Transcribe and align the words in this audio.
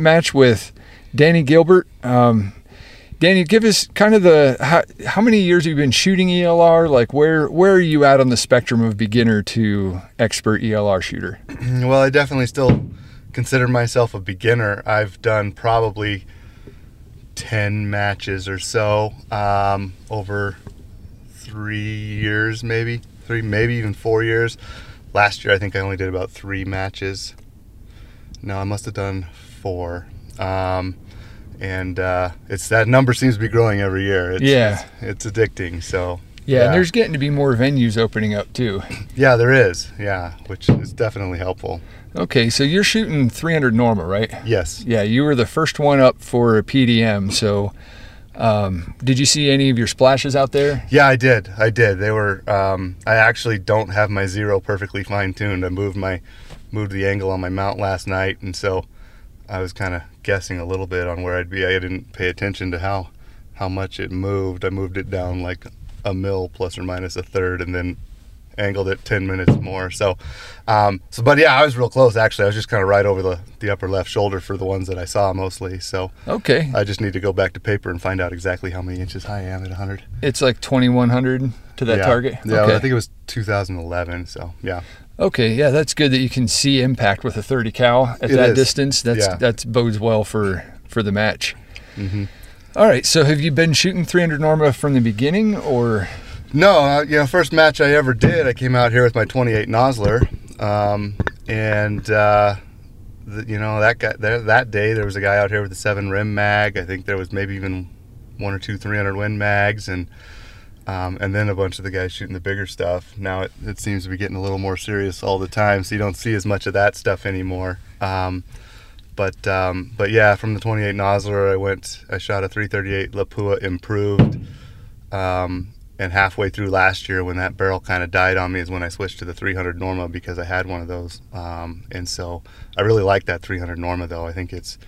match 0.00 0.34
with 0.34 0.72
Danny 1.14 1.42
Gilbert. 1.42 1.86
Um, 2.02 2.52
Danny, 3.20 3.42
give 3.42 3.64
us 3.64 3.88
kind 3.88 4.14
of 4.14 4.22
the 4.22 4.56
how, 4.60 4.82
how 5.04 5.20
many 5.20 5.40
years 5.40 5.64
have 5.64 5.70
you 5.70 5.76
been 5.76 5.90
shooting 5.90 6.28
ELR? 6.28 6.88
Like 6.88 7.12
where 7.12 7.48
where 7.48 7.72
are 7.74 7.80
you 7.80 8.04
at 8.04 8.20
on 8.20 8.28
the 8.28 8.36
spectrum 8.36 8.80
of 8.80 8.96
beginner 8.96 9.42
to 9.42 10.00
expert 10.18 10.62
ELR 10.62 11.02
shooter? 11.02 11.40
Well, 11.88 12.00
I 12.00 12.10
definitely 12.10 12.46
still 12.46 12.86
consider 13.32 13.66
myself 13.66 14.14
a 14.14 14.20
beginner. 14.20 14.82
I've 14.86 15.20
done 15.20 15.50
probably 15.52 16.26
ten 17.34 17.90
matches 17.90 18.48
or 18.48 18.60
so 18.60 19.14
um, 19.32 19.94
over 20.10 20.56
three 21.30 21.78
years, 21.78 22.62
maybe 22.62 23.00
three, 23.26 23.42
maybe 23.42 23.74
even 23.74 23.94
four 23.94 24.22
years. 24.22 24.56
Last 25.12 25.44
year, 25.44 25.52
I 25.52 25.58
think 25.58 25.74
I 25.74 25.80
only 25.80 25.96
did 25.96 26.08
about 26.08 26.30
three 26.30 26.64
matches. 26.64 27.34
No, 28.42 28.58
I 28.58 28.64
must 28.64 28.84
have 28.84 28.94
done 28.94 29.26
four. 29.60 30.06
Um, 30.38 30.94
and 31.60 31.98
uh, 31.98 32.30
it's 32.48 32.68
that 32.68 32.86
number 32.88 33.12
seems 33.12 33.34
to 33.34 33.40
be 33.40 33.48
growing 33.48 33.80
every 33.80 34.04
year. 34.04 34.32
It's, 34.32 34.42
Yeah. 34.42 34.84
it's, 35.00 35.26
it's 35.26 35.36
addicting. 35.38 35.82
So 35.82 36.20
Yeah, 36.46 36.66
and 36.66 36.74
there's 36.74 36.90
getting 36.92 37.12
to 37.12 37.18
be 37.18 37.30
more 37.30 37.54
venues 37.56 37.98
opening 37.98 38.34
up 38.34 38.52
too. 38.52 38.82
yeah, 39.16 39.36
there 39.36 39.52
is. 39.52 39.90
Yeah, 39.98 40.34
which 40.46 40.68
is 40.68 40.92
definitely 40.92 41.38
helpful. 41.38 41.80
Okay, 42.16 42.48
so 42.48 42.62
you're 42.64 42.84
shooting 42.84 43.28
300 43.28 43.74
Norma, 43.74 44.04
right? 44.04 44.32
Yes. 44.46 44.82
Yeah, 44.86 45.02
you 45.02 45.24
were 45.24 45.34
the 45.34 45.46
first 45.46 45.78
one 45.78 46.00
up 46.00 46.20
for 46.22 46.56
a 46.56 46.62
PDM. 46.62 47.32
So, 47.32 47.72
um, 48.34 48.94
did 49.04 49.18
you 49.18 49.26
see 49.26 49.50
any 49.50 49.68
of 49.68 49.76
your 49.76 49.86
splashes 49.88 50.34
out 50.36 50.52
there? 50.52 50.86
Yeah, 50.90 51.06
I 51.06 51.16
did. 51.16 51.50
I 51.58 51.70
did. 51.70 51.98
They 51.98 52.10
were. 52.12 52.42
Um, 52.48 52.96
I 53.06 53.16
actually 53.16 53.58
don't 53.58 53.90
have 53.90 54.10
my 54.10 54.26
zero 54.26 54.58
perfectly 54.60 55.02
fine 55.04 55.34
tuned. 55.34 55.64
I 55.66 55.68
moved 55.68 55.96
my 55.96 56.20
moved 56.70 56.92
the 56.92 57.06
angle 57.06 57.30
on 57.30 57.40
my 57.40 57.48
mount 57.48 57.78
last 57.78 58.06
night, 58.06 58.40
and 58.40 58.54
so 58.54 58.84
I 59.48 59.60
was 59.60 59.72
kind 59.72 59.94
of 59.94 60.02
guessing 60.22 60.58
a 60.58 60.64
little 60.64 60.86
bit 60.86 61.06
on 61.06 61.22
where 61.22 61.36
I'd 61.36 61.50
be. 61.50 61.64
I 61.64 61.78
didn't 61.78 62.12
pay 62.12 62.28
attention 62.28 62.70
to 62.72 62.78
how 62.78 63.10
how 63.54 63.68
much 63.68 63.98
it 63.98 64.12
moved. 64.12 64.64
I 64.64 64.70
moved 64.70 64.96
it 64.96 65.10
down 65.10 65.42
like 65.42 65.66
a 66.04 66.14
mil 66.14 66.48
plus 66.48 66.78
or 66.78 66.82
minus 66.82 67.16
a 67.16 67.22
third, 67.22 67.60
and 67.60 67.74
then 67.74 67.96
angled 68.58 68.88
it 68.88 69.04
10 69.04 69.26
minutes 69.26 69.56
more. 69.60 69.90
So, 69.90 70.18
um, 70.66 71.00
so 71.10 71.22
but 71.22 71.38
yeah, 71.38 71.54
I 71.54 71.64
was 71.64 71.76
real 71.76 71.88
close 71.88 72.16
actually. 72.16 72.44
I 72.44 72.46
was 72.46 72.54
just 72.54 72.68
kind 72.68 72.82
of 72.82 72.88
right 72.88 73.06
over 73.06 73.22
the, 73.22 73.38
the 73.60 73.70
upper 73.70 73.88
left 73.88 74.10
shoulder 74.10 74.40
for 74.40 74.56
the 74.56 74.64
ones 74.64 74.88
that 74.88 74.98
I 74.98 75.04
saw 75.04 75.32
mostly. 75.32 75.78
So 75.78 76.10
Okay, 76.26 76.70
I 76.74 76.84
just 76.84 77.00
need 77.00 77.12
to 77.12 77.20
go 77.20 77.32
back 77.32 77.52
to 77.54 77.60
paper 77.60 77.90
and 77.90 78.02
find 78.02 78.20
out 78.20 78.32
exactly 78.32 78.70
how 78.72 78.82
many 78.82 79.00
inches 79.00 79.24
high 79.24 79.38
I 79.38 79.42
am 79.42 79.62
at 79.62 79.70
100. 79.70 80.02
it's 80.22 80.42
like 80.42 80.60
2100 80.60 81.52
to 81.76 81.84
that 81.84 81.98
yeah. 81.98 82.04
target. 82.04 82.34
Yeah, 82.44 82.62
okay. 82.62 82.74
I 82.74 82.78
think 82.78 82.92
it 82.92 82.94
was 82.94 83.10
2011. 83.28 84.26
So 84.26 84.52
yeah, 84.62 84.82
Okay, 85.20 85.52
yeah, 85.54 85.70
that's 85.70 85.94
good 85.94 86.12
that 86.12 86.18
you 86.20 86.30
can 86.30 86.46
see 86.46 86.80
impact 86.80 87.24
with 87.24 87.36
a 87.36 87.42
30 87.42 87.72
cal 87.72 88.16
at 88.20 88.30
It 88.30 88.36
that 88.36 88.50
is. 88.50 88.54
distance. 88.54 89.02
That's 89.02 89.26
Yeah. 89.26 89.36
that 89.36 89.64
bodes 89.70 89.98
well 89.98 90.22
for 90.24 90.64
for 90.86 91.02
the 91.02 91.12
match. 91.12 91.54
hmm 91.96 92.24
All 92.76 92.86
right, 92.86 93.04
so 93.04 93.24
have 93.24 93.40
you 93.40 93.50
been 93.50 93.72
shooting 93.72 94.04
300 94.04 94.40
Norma 94.40 94.72
from 94.72 94.94
the 94.94 95.00
beginning, 95.00 95.56
or 95.56 96.08
No, 96.52 96.78
uh, 96.78 97.02
you 97.02 97.16
know, 97.18 97.26
first 97.26 97.52
match 97.52 97.80
I 97.80 97.90
ever 97.92 98.14
did, 98.14 98.46
I 98.46 98.52
came 98.52 98.74
out 98.76 98.92
here 98.92 99.02
with 99.02 99.14
my 99.14 99.24
28 99.24 99.68
Nosler, 99.68 100.22
um, 100.62 101.14
and 101.48 102.08
uh, 102.10 102.54
the, 103.26 103.44
you 103.46 103.58
know 103.58 103.80
that 103.80 103.98
guy 103.98 104.14
there 104.18 104.38
that 104.40 104.70
day 104.70 104.92
there 104.92 105.04
was 105.04 105.16
a 105.16 105.20
guy 105.20 105.36
out 105.38 105.50
here 105.50 105.60
with 105.62 105.72
a 105.72 105.76
seven 105.76 106.10
Rem 106.10 106.32
mag. 106.34 106.78
I 106.78 106.84
think 106.84 107.06
there 107.06 107.18
was 107.18 107.32
maybe 107.32 107.54
even 107.56 107.88
one 108.38 108.54
or 108.54 108.58
two 108.60 108.76
300 108.78 109.16
Win 109.16 109.36
mags, 109.36 109.88
and 109.88 110.06
um, 110.88 111.18
and 111.20 111.34
then 111.34 111.48
a 111.48 111.54
bunch 111.54 111.78
of 111.78 111.84
the 111.84 111.90
guys 111.92 112.10
shooting 112.12 112.34
the 112.34 112.40
bigger 112.40 112.66
stuff. 112.66 113.16
Now 113.16 113.42
it, 113.42 113.52
it 113.64 113.78
seems 113.78 114.02
to 114.04 114.10
be 114.10 114.16
getting 114.16 114.36
a 114.36 114.42
little 114.42 114.58
more 114.58 114.76
serious 114.76 115.22
all 115.22 115.38
the 115.38 115.46
time, 115.48 115.84
so 115.84 115.94
you 115.94 115.98
don't 116.00 116.16
see 116.16 116.34
as 116.34 116.44
much 116.44 116.66
of 116.66 116.72
that 116.72 116.96
stuff 116.96 117.24
anymore. 117.26 117.78
Um, 118.00 118.42
but 119.14 119.46
um, 119.46 119.92
but 119.96 120.10
yeah, 120.10 120.34
from 120.36 120.54
the 120.54 120.60
28 120.60 120.94
Nosler, 120.94 121.52
I 121.52 121.56
went. 121.56 122.00
I 122.10 122.18
shot 122.18 122.42
a 122.44 122.48
338 122.48 123.12
Lapua 123.12 123.62
improved. 123.62 124.38
Um, 125.12 125.68
and 126.00 126.12
halfway 126.12 126.48
through 126.48 126.70
last 126.70 127.08
year, 127.08 127.24
when 127.24 127.36
that 127.38 127.56
barrel 127.56 127.80
kind 127.80 128.04
of 128.04 128.12
died 128.12 128.36
on 128.36 128.52
me, 128.52 128.60
is 128.60 128.70
when 128.70 128.84
I 128.84 128.88
switched 128.88 129.18
to 129.18 129.24
the 129.24 129.34
300 129.34 129.80
Norma 129.80 130.08
because 130.08 130.38
I 130.38 130.44
had 130.44 130.66
one 130.66 130.80
of 130.80 130.86
those. 130.86 131.20
Um, 131.32 131.82
and 131.90 132.08
so 132.08 132.42
I 132.76 132.82
really 132.82 133.02
like 133.02 133.24
that 133.24 133.42
300 133.42 133.76
Norma, 133.78 134.06
though. 134.06 134.24
I 134.24 134.32
think 134.32 134.52
it's 134.52 134.78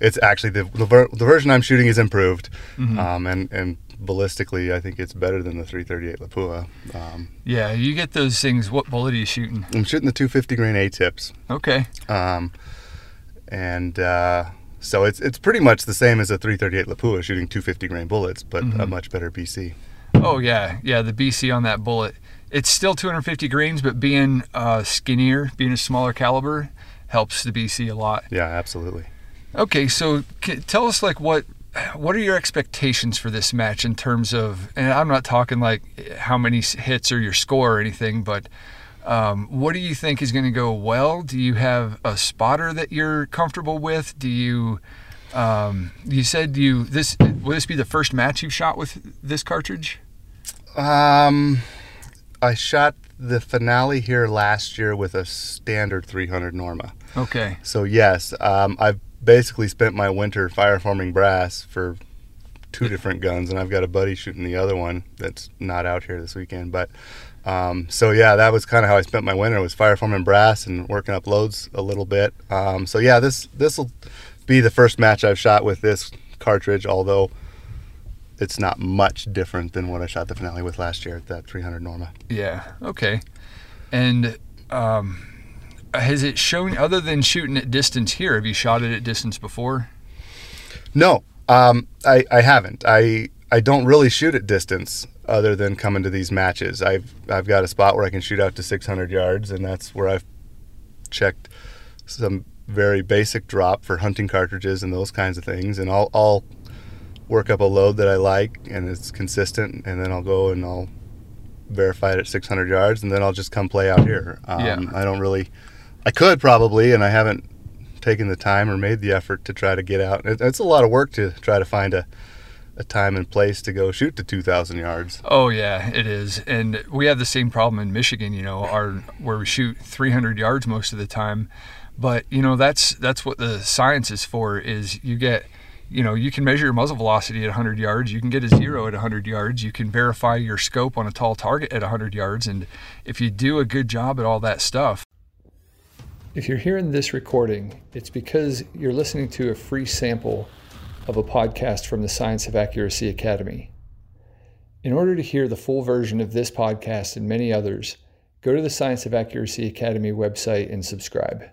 it's 0.00 0.18
actually 0.22 0.50
the 0.50 0.64
the, 0.64 0.84
ver- 0.86 1.08
the 1.12 1.24
version 1.24 1.50
I'm 1.52 1.62
shooting 1.62 1.86
is 1.86 1.98
improved, 1.98 2.48
Mhm. 2.76 2.98
um, 2.98 3.26
and 3.28 3.52
and 3.52 3.76
ballistically, 4.02 4.72
I 4.72 4.80
think 4.80 4.98
it's 4.98 5.12
better 5.14 5.42
than 5.42 5.58
the 5.58 5.64
338 5.64 6.18
Lapua. 6.20 6.66
Um, 6.94 7.28
yeah, 7.44 7.72
you 7.72 7.94
get 7.94 8.12
those 8.12 8.40
things. 8.40 8.70
What 8.70 8.88
bullet 8.90 9.14
are 9.14 9.16
you 9.16 9.26
shooting? 9.26 9.66
I'm 9.74 9.84
shooting 9.84 10.06
the 10.06 10.12
250 10.12 10.56
grain 10.56 10.76
A 10.76 10.88
tips. 10.88 11.32
Okay, 11.50 11.86
Um, 12.08 12.52
and 13.48 13.98
uh, 13.98 14.46
so 14.80 15.04
it's 15.04 15.20
it's 15.20 15.38
pretty 15.38 15.60
much 15.60 15.84
the 15.84 15.94
same 15.94 16.20
as 16.20 16.30
a 16.30 16.38
338 16.38 16.86
Lapua 16.86 17.22
shooting 17.22 17.46
250 17.48 17.88
grain 17.88 18.06
bullets, 18.06 18.42
but 18.42 18.62
a 18.62 18.66
Mhm. 18.66 18.88
much 18.88 19.10
better 19.10 19.30
BC. 19.30 19.74
Oh 20.14 20.38
yeah, 20.38 20.78
yeah. 20.82 21.02
The 21.02 21.12
BC 21.12 21.54
on 21.54 21.62
that 21.64 21.84
bullet, 21.84 22.14
it's 22.50 22.68
still 22.68 22.94
250 22.94 23.48
grains, 23.48 23.82
but 23.82 24.00
being 24.00 24.42
uh, 24.54 24.82
skinnier, 24.82 25.50
being 25.56 25.72
a 25.72 25.76
smaller 25.76 26.12
caliber, 26.12 26.70
helps 27.08 27.42
the 27.44 27.52
BC 27.52 27.88
a 27.90 27.94
lot. 27.94 28.24
Yeah, 28.30 28.44
absolutely. 28.46 29.04
Okay, 29.54 29.88
so 29.88 30.24
c- 30.44 30.56
tell 30.56 30.86
us 30.86 31.02
like 31.02 31.20
what 31.20 31.44
what 31.94 32.16
are 32.16 32.20
your 32.20 32.36
expectations 32.36 33.18
for 33.18 33.30
this 33.30 33.52
match 33.52 33.84
in 33.84 33.94
terms 33.94 34.32
of, 34.32 34.72
and 34.76 34.92
I'm 34.92 35.08
not 35.08 35.24
talking 35.24 35.60
like 35.60 36.16
how 36.16 36.38
many 36.38 36.60
hits 36.60 37.12
or 37.12 37.18
your 37.18 37.32
score 37.32 37.76
or 37.76 37.80
anything, 37.80 38.22
but 38.22 38.48
um, 39.04 39.46
what 39.48 39.72
do 39.72 39.78
you 39.78 39.94
think 39.94 40.20
is 40.20 40.32
going 40.32 40.44
to 40.44 40.50
go 40.50 40.72
well? 40.72 41.22
Do 41.22 41.38
you 41.38 41.54
have 41.54 42.00
a 42.04 42.16
spotter 42.16 42.72
that 42.72 42.92
you're 42.92 43.26
comfortable 43.26 43.78
with? 43.78 44.18
Do 44.18 44.28
you 44.28 44.80
um, 45.32 45.92
you 46.04 46.24
said 46.24 46.56
you 46.56 46.84
this 46.84 47.16
will 47.20 47.54
this 47.54 47.66
be 47.66 47.76
the 47.76 47.84
first 47.84 48.12
match 48.12 48.42
you've 48.42 48.52
shot 48.52 48.76
with 48.76 49.00
this 49.22 49.42
cartridge? 49.42 50.00
Um, 50.76 51.58
I 52.42 52.54
shot 52.54 52.96
the 53.18 53.40
finale 53.40 54.00
here 54.00 54.26
last 54.26 54.76
year 54.76 54.94
with 54.94 55.14
a 55.14 55.24
standard 55.24 56.04
300 56.04 56.54
Norma. 56.54 56.92
Okay. 57.16 57.58
So 57.62 57.84
yes, 57.84 58.34
um, 58.40 58.76
I've 58.78 59.00
basically 59.26 59.68
spent 59.68 59.94
my 59.94 60.08
winter 60.08 60.48
fireforming 60.48 61.12
brass 61.12 61.62
for 61.62 61.98
two 62.72 62.88
different 62.88 63.20
guns, 63.20 63.50
and 63.50 63.58
I've 63.58 63.70
got 63.70 63.84
a 63.84 63.88
buddy 63.88 64.14
shooting 64.14 64.44
the 64.44 64.56
other 64.56 64.76
one 64.76 65.04
that's 65.18 65.50
not 65.60 65.84
out 65.84 66.04
here 66.04 66.20
this 66.20 66.34
weekend. 66.34 66.72
But 66.72 66.88
um, 67.44 67.88
so 67.90 68.10
yeah, 68.10 68.36
that 68.36 68.52
was 68.52 68.64
kind 68.64 68.84
of 68.84 68.90
how 68.90 68.96
I 68.96 69.02
spent 69.02 69.24
my 69.24 69.34
winter 69.34 69.60
was 69.60 69.74
fireforming 69.74 70.24
brass 70.24 70.66
and 70.66 70.88
working 70.88 71.14
up 71.14 71.26
loads 71.26 71.68
a 71.74 71.82
little 71.82 72.06
bit. 72.06 72.32
Um, 72.50 72.86
so 72.86 72.98
yeah, 72.98 73.20
this 73.20 73.48
this 73.54 73.76
will 73.76 73.90
be 74.46 74.60
the 74.60 74.70
first 74.70 74.98
match 74.98 75.24
I've 75.24 75.38
shot 75.38 75.64
with 75.64 75.80
this 75.80 76.10
cartridge, 76.38 76.86
although 76.86 77.30
it's 78.38 78.58
not 78.58 78.78
much 78.78 79.26
different 79.32 79.72
than 79.72 79.88
what 79.88 80.02
I 80.02 80.06
shot 80.06 80.28
the 80.28 80.34
finale 80.34 80.62
with 80.62 80.78
last 80.78 81.04
year 81.06 81.16
at 81.16 81.26
that 81.26 81.46
300 81.46 81.82
Norma. 81.82 82.12
Yeah. 82.28 82.72
Okay. 82.82 83.20
And 83.90 84.38
um, 84.70 85.35
has 86.00 86.22
it 86.22 86.38
shown 86.38 86.76
other 86.76 87.00
than 87.00 87.22
shooting 87.22 87.56
at 87.56 87.70
distance 87.70 88.12
here? 88.12 88.34
Have 88.34 88.46
you 88.46 88.54
shot 88.54 88.82
it 88.82 88.92
at 88.92 89.04
distance 89.04 89.38
before? 89.38 89.90
No, 90.94 91.24
um, 91.48 91.86
I, 92.04 92.24
I 92.30 92.40
haven't. 92.40 92.84
I 92.86 93.28
I 93.52 93.60
don't 93.60 93.84
really 93.84 94.10
shoot 94.10 94.34
at 94.34 94.46
distance 94.46 95.06
other 95.28 95.54
than 95.54 95.76
coming 95.76 96.02
to 96.02 96.10
these 96.10 96.32
matches. 96.32 96.82
I've 96.82 97.14
I've 97.28 97.46
got 97.46 97.64
a 97.64 97.68
spot 97.68 97.96
where 97.96 98.04
I 98.04 98.10
can 98.10 98.20
shoot 98.20 98.40
out 98.40 98.54
to 98.56 98.62
600 98.62 99.10
yards, 99.10 99.50
and 99.50 99.64
that's 99.64 99.94
where 99.94 100.08
I've 100.08 100.24
checked 101.10 101.48
some 102.06 102.44
very 102.66 103.02
basic 103.02 103.46
drop 103.46 103.84
for 103.84 103.98
hunting 103.98 104.26
cartridges 104.26 104.82
and 104.82 104.92
those 104.92 105.10
kinds 105.10 105.38
of 105.38 105.44
things. 105.44 105.78
And 105.78 105.90
I'll 105.90 106.10
I'll 106.14 106.44
work 107.28 107.50
up 107.50 107.60
a 107.60 107.64
load 107.64 107.96
that 107.96 108.08
I 108.08 108.16
like 108.16 108.58
and 108.70 108.88
it's 108.88 109.10
consistent, 109.10 109.86
and 109.86 110.02
then 110.02 110.10
I'll 110.12 110.22
go 110.22 110.50
and 110.50 110.64
I'll 110.64 110.88
verify 111.68 112.12
it 112.12 112.18
at 112.18 112.26
600 112.26 112.68
yards, 112.68 113.02
and 113.02 113.10
then 113.10 113.22
I'll 113.22 113.32
just 113.32 113.50
come 113.52 113.68
play 113.68 113.90
out 113.90 114.04
here. 114.06 114.38
Um, 114.46 114.64
Yeah. 114.64 114.80
I 114.94 115.04
don't 115.04 115.20
really. 115.20 115.50
I 116.06 116.12
could 116.12 116.40
probably, 116.40 116.92
and 116.92 117.02
I 117.02 117.08
haven't 117.08 117.44
taken 118.00 118.28
the 118.28 118.36
time 118.36 118.70
or 118.70 118.76
made 118.76 119.00
the 119.00 119.10
effort 119.10 119.44
to 119.46 119.52
try 119.52 119.74
to 119.74 119.82
get 119.82 120.00
out. 120.00 120.22
It's 120.24 120.60
a 120.60 120.64
lot 120.64 120.84
of 120.84 120.90
work 120.90 121.10
to 121.14 121.32
try 121.32 121.58
to 121.58 121.64
find 121.64 121.92
a, 121.92 122.06
a 122.76 122.84
time 122.84 123.16
and 123.16 123.28
place 123.28 123.60
to 123.62 123.72
go 123.72 123.90
shoot 123.90 124.14
to 124.14 124.22
2,000 124.22 124.78
yards. 124.78 125.20
Oh 125.24 125.48
yeah, 125.48 125.90
it 125.90 126.06
is. 126.06 126.38
And 126.46 126.84
we 126.92 127.06
have 127.06 127.18
the 127.18 127.26
same 127.26 127.50
problem 127.50 127.80
in 127.80 127.92
Michigan. 127.92 128.32
You 128.32 128.42
know, 128.42 128.60
our 128.60 128.92
where 129.18 129.36
we 129.36 129.46
shoot 129.46 129.78
300 129.78 130.38
yards 130.38 130.64
most 130.68 130.92
of 130.92 130.98
the 131.00 131.08
time. 131.08 131.50
But 131.98 132.24
you 132.30 132.40
know, 132.40 132.54
that's 132.54 132.90
that's 132.94 133.24
what 133.24 133.38
the 133.38 133.58
science 133.58 134.12
is 134.12 134.24
for. 134.24 134.60
Is 134.60 135.02
you 135.02 135.16
get 135.16 135.46
you 135.88 136.04
know, 136.04 136.14
you 136.14 136.30
can 136.30 136.44
measure 136.44 136.66
your 136.66 136.72
muzzle 136.72 136.96
velocity 136.96 137.42
at 137.42 137.48
100 137.48 137.78
yards. 137.78 138.12
You 138.12 138.20
can 138.20 138.30
get 138.30 138.44
a 138.44 138.48
zero 138.48 138.86
at 138.86 138.92
100 138.92 139.26
yards. 139.26 139.64
You 139.64 139.72
can 139.72 139.90
verify 139.90 140.36
your 140.36 140.58
scope 140.58 140.98
on 140.98 141.06
a 141.06 141.12
tall 141.12 141.34
target 141.34 141.72
at 141.72 141.82
100 141.82 142.14
yards. 142.14 142.46
And 142.46 142.66
if 143.04 143.20
you 143.20 143.30
do 143.30 143.58
a 143.58 143.64
good 143.64 143.88
job 143.88 144.20
at 144.20 144.26
all 144.26 144.40
that 144.40 144.60
stuff, 144.60 145.05
if 146.36 146.50
you're 146.50 146.58
hearing 146.58 146.90
this 146.90 147.14
recording, 147.14 147.80
it's 147.94 148.10
because 148.10 148.62
you're 148.74 148.92
listening 148.92 149.26
to 149.26 149.48
a 149.48 149.54
free 149.54 149.86
sample 149.86 150.46
of 151.08 151.16
a 151.16 151.22
podcast 151.22 151.86
from 151.86 152.02
the 152.02 152.10
Science 152.10 152.46
of 152.46 152.54
Accuracy 152.54 153.08
Academy. 153.08 153.70
In 154.82 154.92
order 154.92 155.16
to 155.16 155.22
hear 155.22 155.48
the 155.48 155.56
full 155.56 155.80
version 155.80 156.20
of 156.20 156.34
this 156.34 156.50
podcast 156.50 157.16
and 157.16 157.26
many 157.26 157.54
others, 157.54 157.96
go 158.42 158.54
to 158.54 158.60
the 158.60 158.68
Science 158.68 159.06
of 159.06 159.14
Accuracy 159.14 159.66
Academy 159.66 160.12
website 160.12 160.70
and 160.70 160.84
subscribe. 160.84 161.48